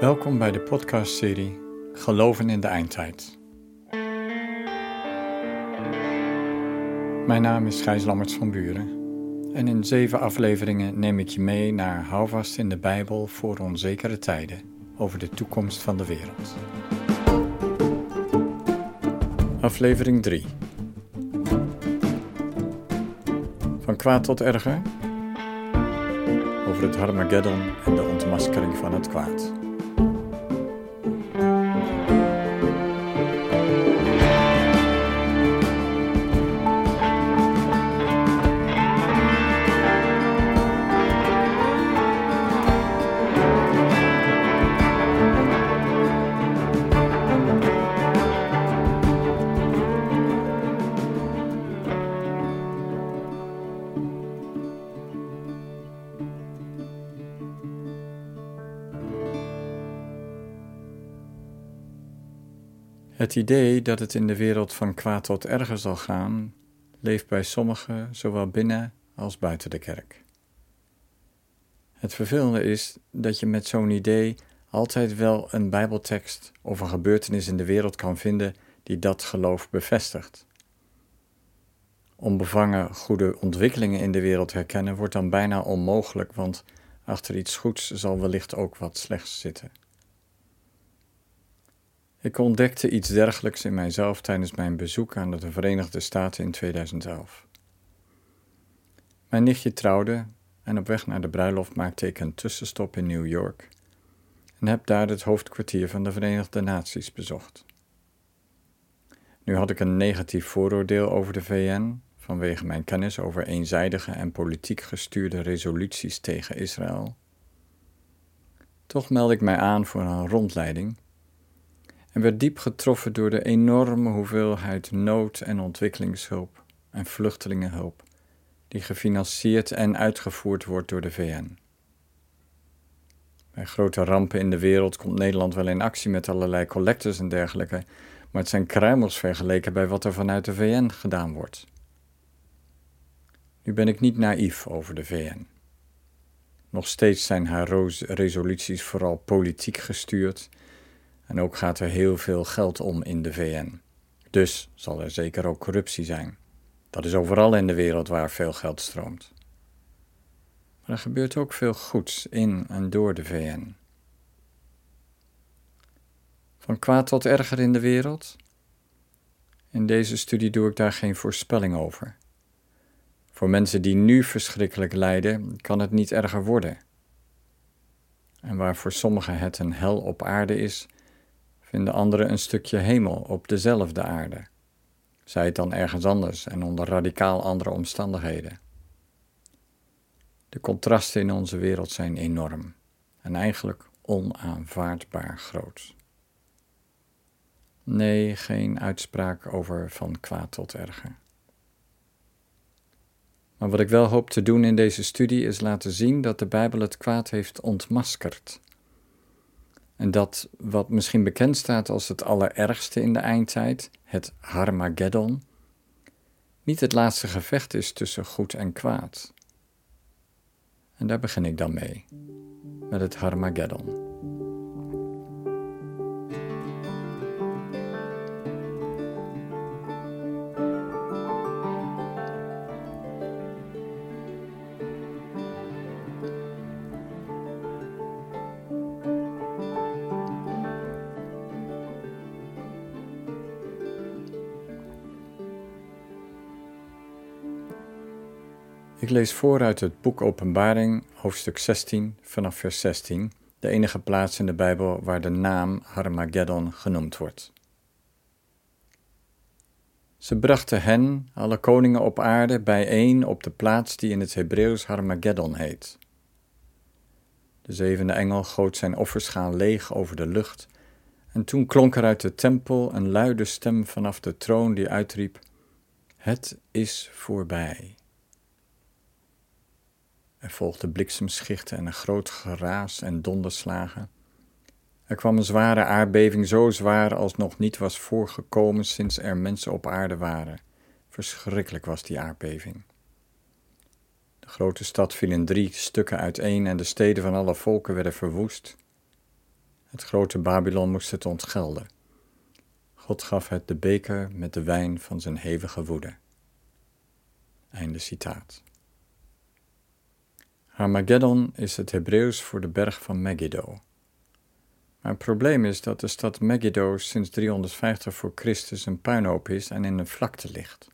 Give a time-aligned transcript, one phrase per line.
[0.00, 1.58] Welkom bij de podcastserie
[1.92, 3.38] Geloven in de Eindtijd.
[7.26, 8.88] Mijn naam is Gijs Lammerts van Buren
[9.54, 14.18] en in zeven afleveringen neem ik je mee naar Houvast in de Bijbel voor onzekere
[14.18, 14.60] tijden
[14.96, 16.56] over de toekomst van de wereld.
[19.60, 20.44] Aflevering 3
[23.80, 24.82] Van kwaad tot erger
[26.68, 29.59] over het Harmageddon en de ontmaskering van het kwaad.
[63.30, 66.54] Het idee dat het in de wereld van kwaad tot erger zal gaan,
[67.00, 70.24] leeft bij sommigen zowel binnen als buiten de kerk.
[71.92, 74.36] Het vervelende is dat je met zo'n idee
[74.70, 79.70] altijd wel een Bijbeltekst of een gebeurtenis in de wereld kan vinden die dat geloof
[79.70, 80.46] bevestigt.
[82.16, 86.64] Onbevangen goede ontwikkelingen in de wereld herkennen wordt dan bijna onmogelijk, want
[87.04, 89.79] achter iets goeds zal wellicht ook wat slechts zitten.
[92.22, 97.46] Ik ontdekte iets dergelijks in mijzelf tijdens mijn bezoek aan de Verenigde Staten in 2011.
[99.28, 100.24] Mijn nichtje trouwde
[100.62, 103.68] en op weg naar de bruiloft maakte ik een tussenstop in New York
[104.58, 107.64] en heb daar het hoofdkwartier van de Verenigde Naties bezocht.
[109.44, 114.32] Nu had ik een negatief vooroordeel over de VN vanwege mijn kennis over eenzijdige en
[114.32, 117.16] politiek gestuurde resoluties tegen Israël.
[118.86, 120.96] Toch meld ik mij aan voor een rondleiding
[122.12, 128.02] en werd diep getroffen door de enorme hoeveelheid nood- en ontwikkelingshulp en vluchtelingenhulp
[128.68, 131.58] die gefinancierd en uitgevoerd wordt door de VN.
[133.50, 137.28] Bij grote rampen in de wereld komt Nederland wel in actie met allerlei collectors en
[137.28, 137.82] dergelijke,
[138.30, 141.66] maar het zijn kruimels vergeleken bij wat er vanuit de VN gedaan wordt.
[143.62, 145.46] Nu ben ik niet naïef over de VN.
[146.70, 150.48] Nog steeds zijn haar resoluties vooral politiek gestuurd
[151.30, 153.80] en ook gaat er heel veel geld om in de VN.
[154.30, 156.38] Dus zal er zeker ook corruptie zijn.
[156.90, 159.32] Dat is overal in de wereld waar veel geld stroomt.
[160.80, 163.74] Maar er gebeurt ook veel goeds in en door de VN.
[166.58, 168.36] Van kwaad tot erger in de wereld?
[169.70, 172.16] In deze studie doe ik daar geen voorspelling over.
[173.30, 176.78] Voor mensen die nu verschrikkelijk lijden, kan het niet erger worden.
[178.40, 180.88] En waar voor sommigen het een hel op aarde is,
[181.70, 184.46] vinden anderen een stukje hemel op dezelfde aarde.
[185.24, 188.58] Zij het dan ergens anders en onder radicaal andere omstandigheden.
[190.48, 192.74] De contrasten in onze wereld zijn enorm
[193.20, 195.94] en eigenlijk onaanvaardbaar groot.
[197.84, 201.16] Nee, geen uitspraak over van kwaad tot erger.
[203.56, 206.46] Maar wat ik wel hoop te doen in deze studie is laten zien dat de
[206.46, 208.60] Bijbel het kwaad heeft ontmaskerd
[210.08, 215.42] dat wat misschien bekend staat als het allerergste in de eindtijd, het Harmageddon,
[216.62, 219.32] niet het laatste gevecht is tussen goed en kwaad.
[220.96, 222.04] En daar begin ik dan mee,
[222.90, 223.99] met het Harmageddon.
[249.10, 254.46] Lees voor uit het boek Openbaring, hoofdstuk 16, vanaf vers 16, de enige plaats in
[254.46, 257.52] de Bijbel waar de naam Harmageddon genoemd wordt.
[260.16, 264.86] Ze brachten hen, alle koningen op aarde, bijeen op de plaats die in het Hebreeuws
[264.86, 265.98] Harmageddon heet.
[267.62, 270.68] De zevende engel goot zijn offerschaal leeg over de lucht,
[271.32, 275.38] en toen klonk er uit de tempel een luide stem vanaf de troon die uitriep:
[276.16, 277.94] Het is voorbij.
[280.40, 284.10] Er volgden bliksemschichten en een groot geraas en donderslagen.
[285.04, 289.72] Er kwam een zware aardbeving, zo zwaar als nog niet was voorgekomen sinds er mensen
[289.72, 290.58] op aarde waren.
[291.08, 292.82] Verschrikkelijk was die aardbeving.
[294.38, 298.12] De grote stad viel in drie stukken uiteen en de steden van alle volken werden
[298.12, 298.76] verwoest.
[299.86, 301.86] Het grote Babylon moest het ontgelden.
[302.94, 306.14] God gaf het de beker met de wijn van zijn hevige woede.
[307.70, 308.62] Einde citaat.
[310.80, 313.80] Armageddon is het Hebreeuws voor de berg van Megiddo.
[315.00, 319.70] Maar het probleem is dat de stad Megiddo sinds 350 voor Christus een puinhoop is
[319.70, 320.90] en in een vlakte ligt.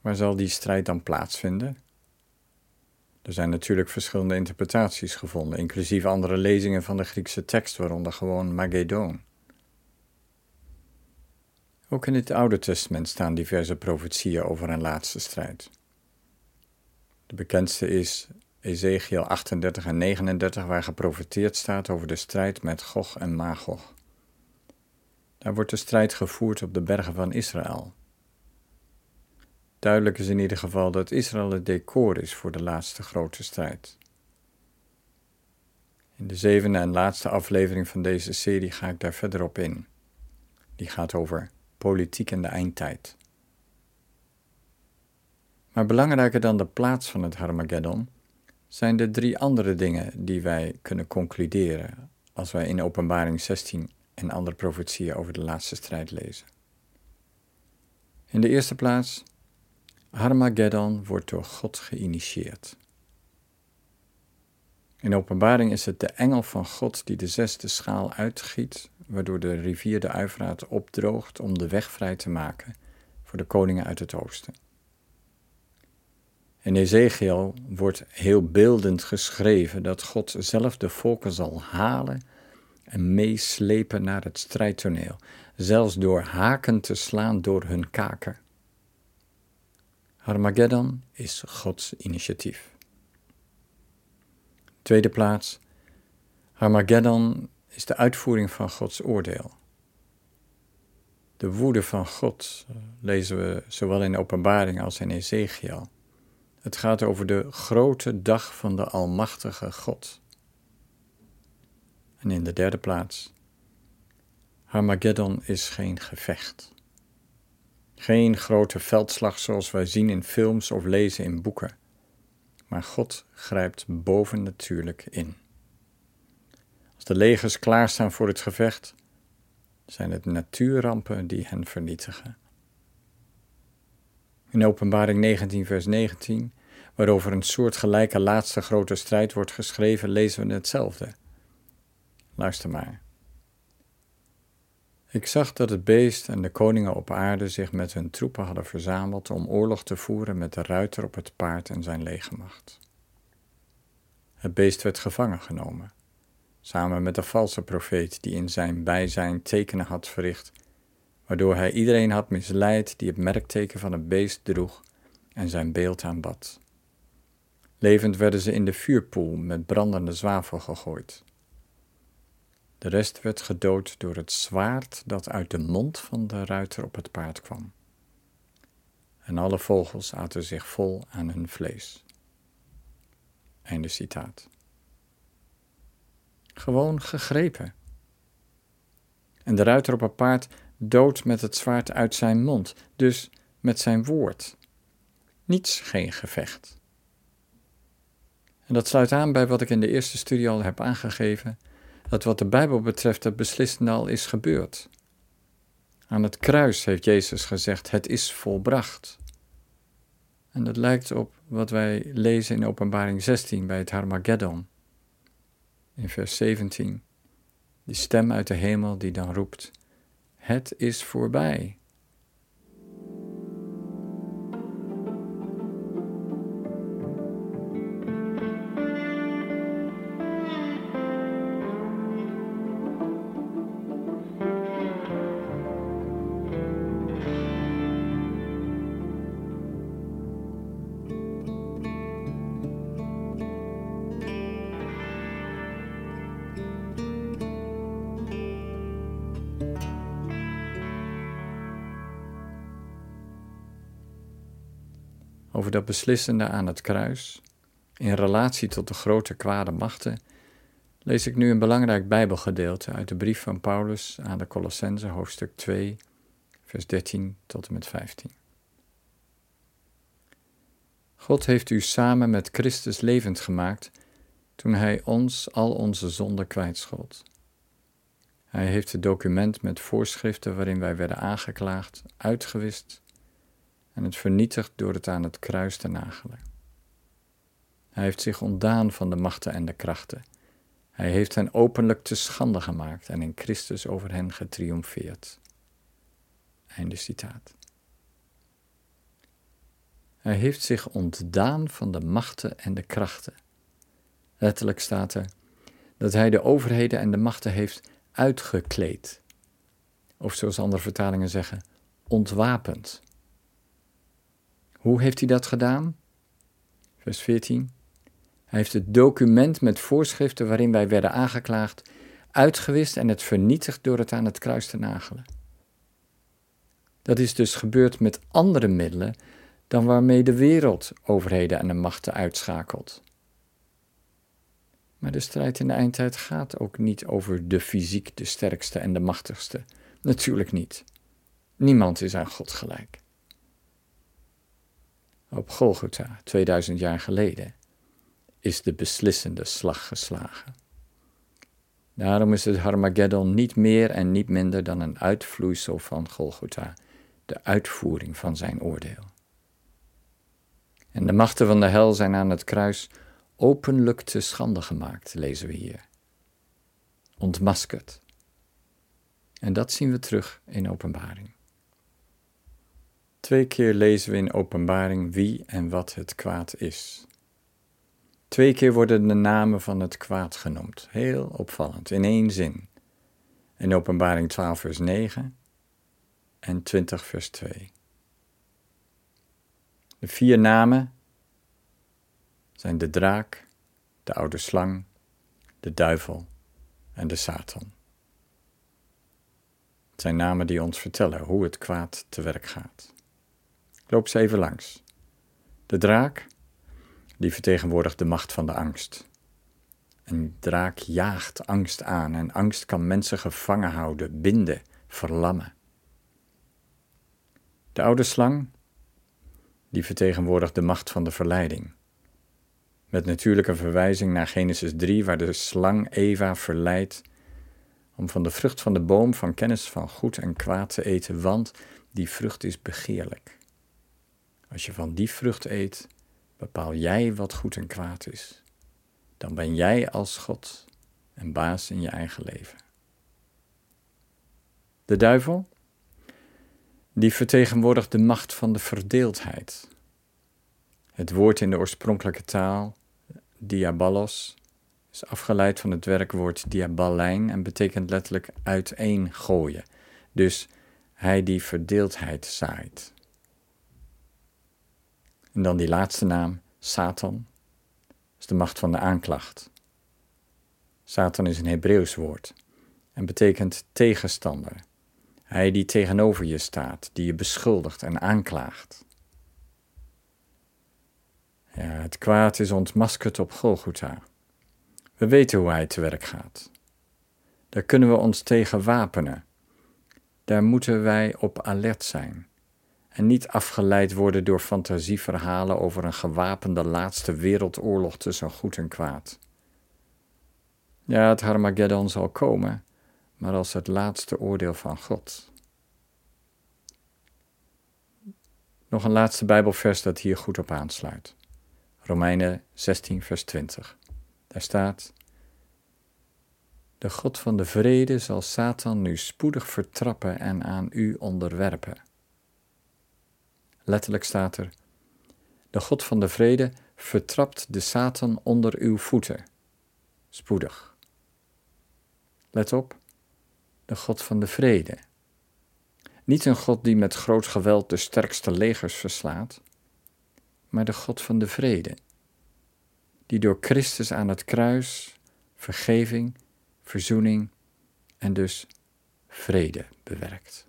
[0.00, 1.76] Waar zal die strijd dan plaatsvinden?
[3.22, 8.54] Er zijn natuurlijk verschillende interpretaties gevonden, inclusief andere lezingen van de Griekse tekst, waaronder gewoon
[8.54, 9.20] Magedon.
[11.88, 15.70] Ook in het Oude Testament staan diverse profetieën over een laatste strijd.
[17.32, 18.28] De bekendste is
[18.60, 23.94] Ezekiel 38 en 39, waar geprofeteerd staat over de strijd met Gog en Magog.
[25.38, 27.92] Daar wordt de strijd gevoerd op de bergen van Israël.
[29.78, 33.98] Duidelijk is in ieder geval dat Israël het decor is voor de laatste grote strijd.
[36.16, 39.86] In de zevende en laatste aflevering van deze serie ga ik daar verder op in.
[40.76, 43.16] Die gaat over politiek in de eindtijd.
[45.72, 48.08] Maar belangrijker dan de plaats van het Harmageddon
[48.68, 54.30] zijn de drie andere dingen die wij kunnen concluderen als wij in Openbaring 16 en
[54.30, 56.46] andere profetieën over de laatste strijd lezen.
[58.30, 59.22] In de eerste plaats,
[60.10, 62.76] Harmageddon wordt door God geïnitieerd.
[65.02, 69.52] In openbaring is het de engel van God die de zesde schaal uitgiet, waardoor de
[69.52, 72.74] rivier de Uifraat opdroogt om de weg vrij te maken
[73.22, 74.54] voor de koningen uit het oosten.
[76.62, 82.22] In Ezekiel wordt heel beeldend geschreven dat God zelf de volken zal halen
[82.84, 85.16] en meeslepen naar het strijdtoneel,
[85.56, 88.38] zelfs door haken te slaan door hun kaken.
[90.24, 92.70] Armageddon is Gods initiatief.
[94.82, 95.58] Tweede plaats,
[96.52, 99.50] Armageddon is de uitvoering van Gods oordeel.
[101.36, 105.88] De woede van God eh, lezen we zowel in Openbaring als in Ezekiel.
[106.62, 110.20] Het gaat over de grote dag van de Almachtige God.
[112.18, 113.32] En in de derde plaats,
[114.66, 116.72] Armageddon is geen gevecht.
[117.94, 121.76] Geen grote veldslag zoals wij zien in films of lezen in boeken.
[122.68, 125.34] Maar God grijpt bovennatuurlijk in.
[126.94, 128.94] Als de legers klaarstaan voor het gevecht,
[129.86, 132.36] zijn het natuurrampen die hen vernietigen.
[134.52, 136.52] In Openbaring 19, vers 19,
[136.94, 141.12] waarover een soortgelijke laatste grote strijd wordt geschreven, lezen we hetzelfde.
[142.34, 143.00] Luister maar.
[145.10, 148.64] Ik zag dat het beest en de koningen op aarde zich met hun troepen hadden
[148.64, 152.78] verzameld om oorlog te voeren met de ruiter op het paard en zijn legermacht.
[154.34, 155.92] Het beest werd gevangen genomen,
[156.60, 160.52] samen met de valse profeet die in zijn bijzijn tekenen had verricht,
[161.32, 164.82] waardoor hij iedereen had misleid die het merkteken van het beest droeg
[165.32, 166.60] en zijn beeld aanbad.
[167.78, 171.24] Levend werden ze in de vuurpoel met brandende zwavel gegooid.
[172.78, 176.94] De rest werd gedood door het zwaard dat uit de mond van de ruiter op
[176.94, 177.72] het paard kwam.
[179.18, 182.04] En alle vogels aten zich vol aan hun vlees.
[183.62, 184.48] Einde citaat.
[186.54, 187.74] Gewoon gegrepen.
[189.44, 190.48] En de ruiter op het paard
[190.84, 194.56] dood met het zwaard uit zijn mond, dus met zijn woord.
[195.44, 196.76] Niets geen gevecht.
[198.66, 201.58] En dat sluit aan bij wat ik in de eerste studie al heb aangegeven
[202.08, 204.88] dat wat de Bijbel betreft het beslissende al is gebeurd.
[206.06, 209.16] Aan het kruis heeft Jezus gezegd: Het is volbracht.
[210.50, 214.66] En dat lijkt op wat wij lezen in Openbaring 16 bij het Harmageddon.
[215.94, 217.02] In vers 17.
[217.84, 219.70] Die stem uit de hemel die dan roept:
[220.42, 221.78] Het is voorbij.
[255.62, 257.40] Over dat beslissende aan het kruis,
[257.96, 260.18] in relatie tot de grote kwade machten,
[260.98, 265.56] lees ik nu een belangrijk Bijbelgedeelte uit de brief van Paulus aan de Colossense, hoofdstuk
[265.56, 265.96] 2,
[266.64, 268.30] vers 13 tot en met 15.
[271.16, 273.90] God heeft u samen met Christus levend gemaakt
[274.54, 277.22] toen Hij ons al onze zonden kwijtschold.
[278.44, 283.01] Hij heeft het document met voorschriften waarin wij werden aangeklaagd uitgewist
[283.92, 286.38] en het vernietigd door het aan het kruis te nagelen.
[287.90, 290.22] Hij heeft zich ontdaan van de machten en de krachten.
[290.90, 295.40] Hij heeft hen openlijk te schande gemaakt en in Christus over hen getriomfeerd.
[296.66, 297.54] Einde citaat.
[300.16, 303.34] Hij heeft zich ontdaan van de machten en de krachten.
[304.38, 305.26] Letterlijk staat er
[305.96, 309.20] dat hij de overheden en de machten heeft uitgekleed.
[310.16, 311.64] Of zoals andere vertalingen zeggen,
[312.08, 313.02] ontwapend.
[314.82, 315.96] Hoe heeft hij dat gedaan?
[316.96, 317.70] Vers 14.
[318.44, 321.90] Hij heeft het document met voorschriften waarin wij werden aangeklaagd
[322.30, 325.24] uitgewist en het vernietigd door het aan het kruis te nagelen.
[327.02, 329.14] Dat is dus gebeurd met andere middelen
[329.68, 333.02] dan waarmee de wereld overheden en de machten uitschakelt.
[334.98, 338.92] Maar de strijd in de eindtijd gaat ook niet over de fysiek de sterkste en
[338.92, 339.64] de machtigste.
[340.00, 340.84] Natuurlijk niet.
[341.56, 343.01] Niemand is aan God gelijk.
[345.34, 347.54] Op Golgotha, 2000 jaar geleden,
[348.40, 350.54] is de beslissende slag geslagen.
[351.94, 356.74] Daarom is het Harmageddon niet meer en niet minder dan een uitvloeisel van Golgotha,
[357.24, 359.04] de uitvoering van zijn oordeel.
[360.90, 362.90] En de machten van de hel zijn aan het kruis
[363.36, 365.88] openlijk te schande gemaakt, lezen we hier.
[367.18, 368.00] Ontmaskerd.
[369.40, 371.34] En dat zien we terug in Openbaring.
[373.22, 377.06] Twee keer lezen we in Openbaring wie en wat het kwaad is.
[378.28, 382.68] Twee keer worden de namen van het kwaad genoemd, heel opvallend, in één zin.
[383.56, 385.36] In Openbaring 12, vers 9
[386.40, 387.70] en 20, vers 2.
[389.98, 390.92] De vier namen
[392.52, 393.46] zijn de draak,
[394.04, 394.84] de oude slang,
[395.60, 396.26] de duivel
[396.92, 397.72] en de Satan.
[399.90, 402.91] Het zijn namen die ons vertellen hoe het kwaad te werk gaat.
[403.92, 404.82] Loop ze even langs.
[405.66, 406.26] De draak,
[407.18, 409.08] die vertegenwoordigt de macht van de angst.
[410.04, 415.54] Een draak jaagt angst aan en angst kan mensen gevangen houden, binden, verlammen.
[417.72, 418.48] De oude slang,
[419.68, 421.72] die vertegenwoordigt de macht van de verleiding.
[422.88, 427.02] Met natuurlijke verwijzing naar Genesis 3, waar de slang Eva verleidt
[427.94, 431.20] om van de vrucht van de boom van kennis van goed en kwaad te eten,
[431.20, 431.52] want
[431.90, 433.40] die vrucht is begeerlijk.
[434.52, 435.86] Als je van die vrucht eet,
[436.36, 438.42] bepaal jij wat goed en kwaad is.
[439.16, 440.64] Dan ben jij als God
[441.14, 442.58] en baas in je eigen leven.
[444.84, 445.48] De duivel,
[446.92, 449.68] die vertegenwoordigt de macht van de verdeeldheid.
[450.92, 452.76] Het woord in de oorspronkelijke taal
[453.38, 454.36] diabolos
[454.92, 459.64] is afgeleid van het werkwoord diabalijn en betekent letterlijk uiteengooien.
[460.12, 460.48] Dus
[460.92, 462.91] hij die verdeeldheid zaait.
[465.32, 467.26] En dan die laatste naam, Satan,
[468.18, 469.50] is de macht van de aanklacht.
[470.84, 472.34] Satan is een Hebreeuws woord
[472.92, 474.64] en betekent tegenstander.
[475.22, 478.84] Hij die tegenover je staat, die je beschuldigt en aanklaagt.
[481.54, 484.02] Ja, het kwaad is ontmaskerd op Golgotha.
[484.96, 486.50] We weten hoe hij te werk gaat.
[487.48, 489.24] Daar kunnen we ons tegen wapenen.
[490.24, 492.26] Daar moeten wij op alert zijn.
[492.92, 499.18] En niet afgeleid worden door fantasieverhalen over een gewapende laatste wereldoorlog tussen goed en kwaad.
[500.84, 502.64] Ja, het Harmageddon zal komen,
[503.16, 505.30] maar als het laatste oordeel van God.
[508.68, 511.16] Nog een laatste Bijbelvers dat hier goed op aansluit.
[511.80, 513.76] Romeinen 16, vers 20.
[514.26, 514.92] Daar staat:
[516.78, 521.90] De God van de vrede zal Satan nu spoedig vertrappen en aan u onderwerpen.
[523.64, 524.48] Letterlijk staat er:
[525.50, 529.24] De God van de vrede vertrapt de Satan onder uw voeten.
[530.08, 530.76] Spoedig.
[532.30, 532.76] Let op,
[533.64, 534.78] de God van de vrede.
[536.04, 539.40] Niet een God die met groot geweld de sterkste legers verslaat
[540.52, 541.76] maar de God van de vrede,
[543.06, 544.96] die door Christus aan het kruis
[545.36, 546.14] vergeving,
[546.62, 547.30] verzoening
[547.98, 548.46] en dus
[549.08, 550.46] vrede bewerkt.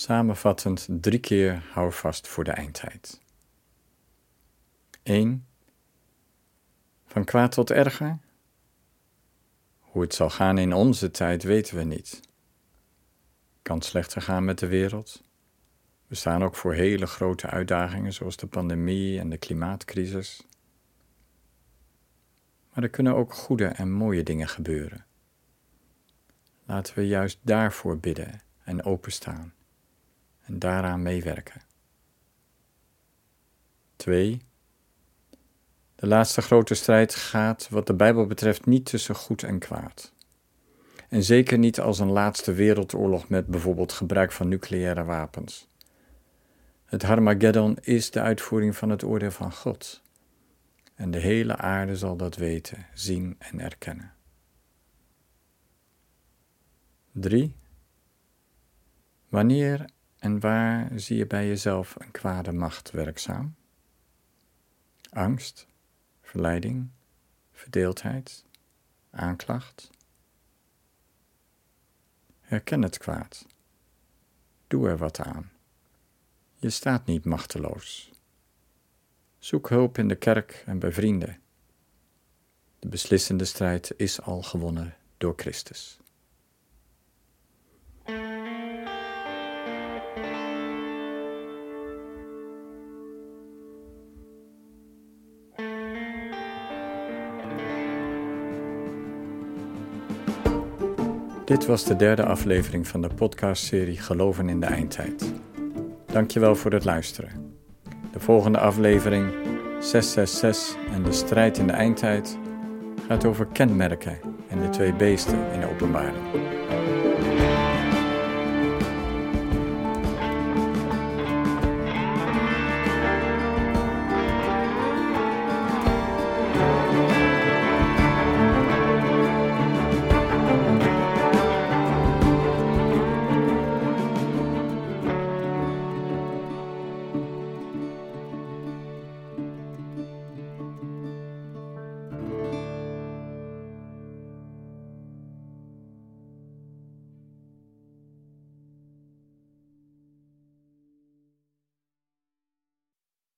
[0.00, 3.20] Samenvattend drie keer hou vast voor de eindtijd.
[5.02, 5.46] 1.
[7.06, 8.18] Van kwaad tot erger?
[9.80, 12.20] Hoe het zal gaan in onze tijd weten we niet.
[13.62, 15.22] Kan slechter gaan met de wereld?
[16.06, 20.46] We staan ook voor hele grote uitdagingen zoals de pandemie en de klimaatcrisis.
[22.72, 25.04] Maar er kunnen ook goede en mooie dingen gebeuren.
[26.64, 29.54] Laten we juist daarvoor bidden en openstaan
[30.46, 31.60] en daaraan meewerken.
[33.96, 34.42] 2.
[35.94, 40.12] De laatste grote strijd gaat, wat de Bijbel betreft, niet tussen goed en kwaad.
[41.08, 45.68] En zeker niet als een laatste wereldoorlog met bijvoorbeeld gebruik van nucleaire wapens.
[46.84, 50.02] Het Harmageddon is de uitvoering van het oordeel van God.
[50.94, 54.12] En de hele aarde zal dat weten, zien en erkennen.
[57.12, 57.54] 3.
[59.28, 59.84] Wanneer
[60.20, 63.54] en waar zie je bij jezelf een kwade macht werkzaam?
[65.10, 65.66] Angst,
[66.20, 66.90] verleiding,
[67.52, 68.44] verdeeldheid,
[69.10, 69.90] aanklacht.
[72.40, 73.46] Herken het kwaad.
[74.66, 75.50] Doe er wat aan.
[76.56, 78.10] Je staat niet machteloos.
[79.38, 81.38] Zoek hulp in de kerk en bij vrienden.
[82.78, 86.00] De beslissende strijd is al gewonnen door Christus.
[101.50, 105.32] Dit was de derde aflevering van de podcastserie Geloven in de Eindtijd.
[106.06, 107.54] Dankjewel voor het luisteren.
[108.12, 109.32] De volgende aflevering,
[109.80, 112.38] 666 en de strijd in de eindtijd,
[113.06, 116.16] gaat over kenmerken en de twee beesten in de openbaring.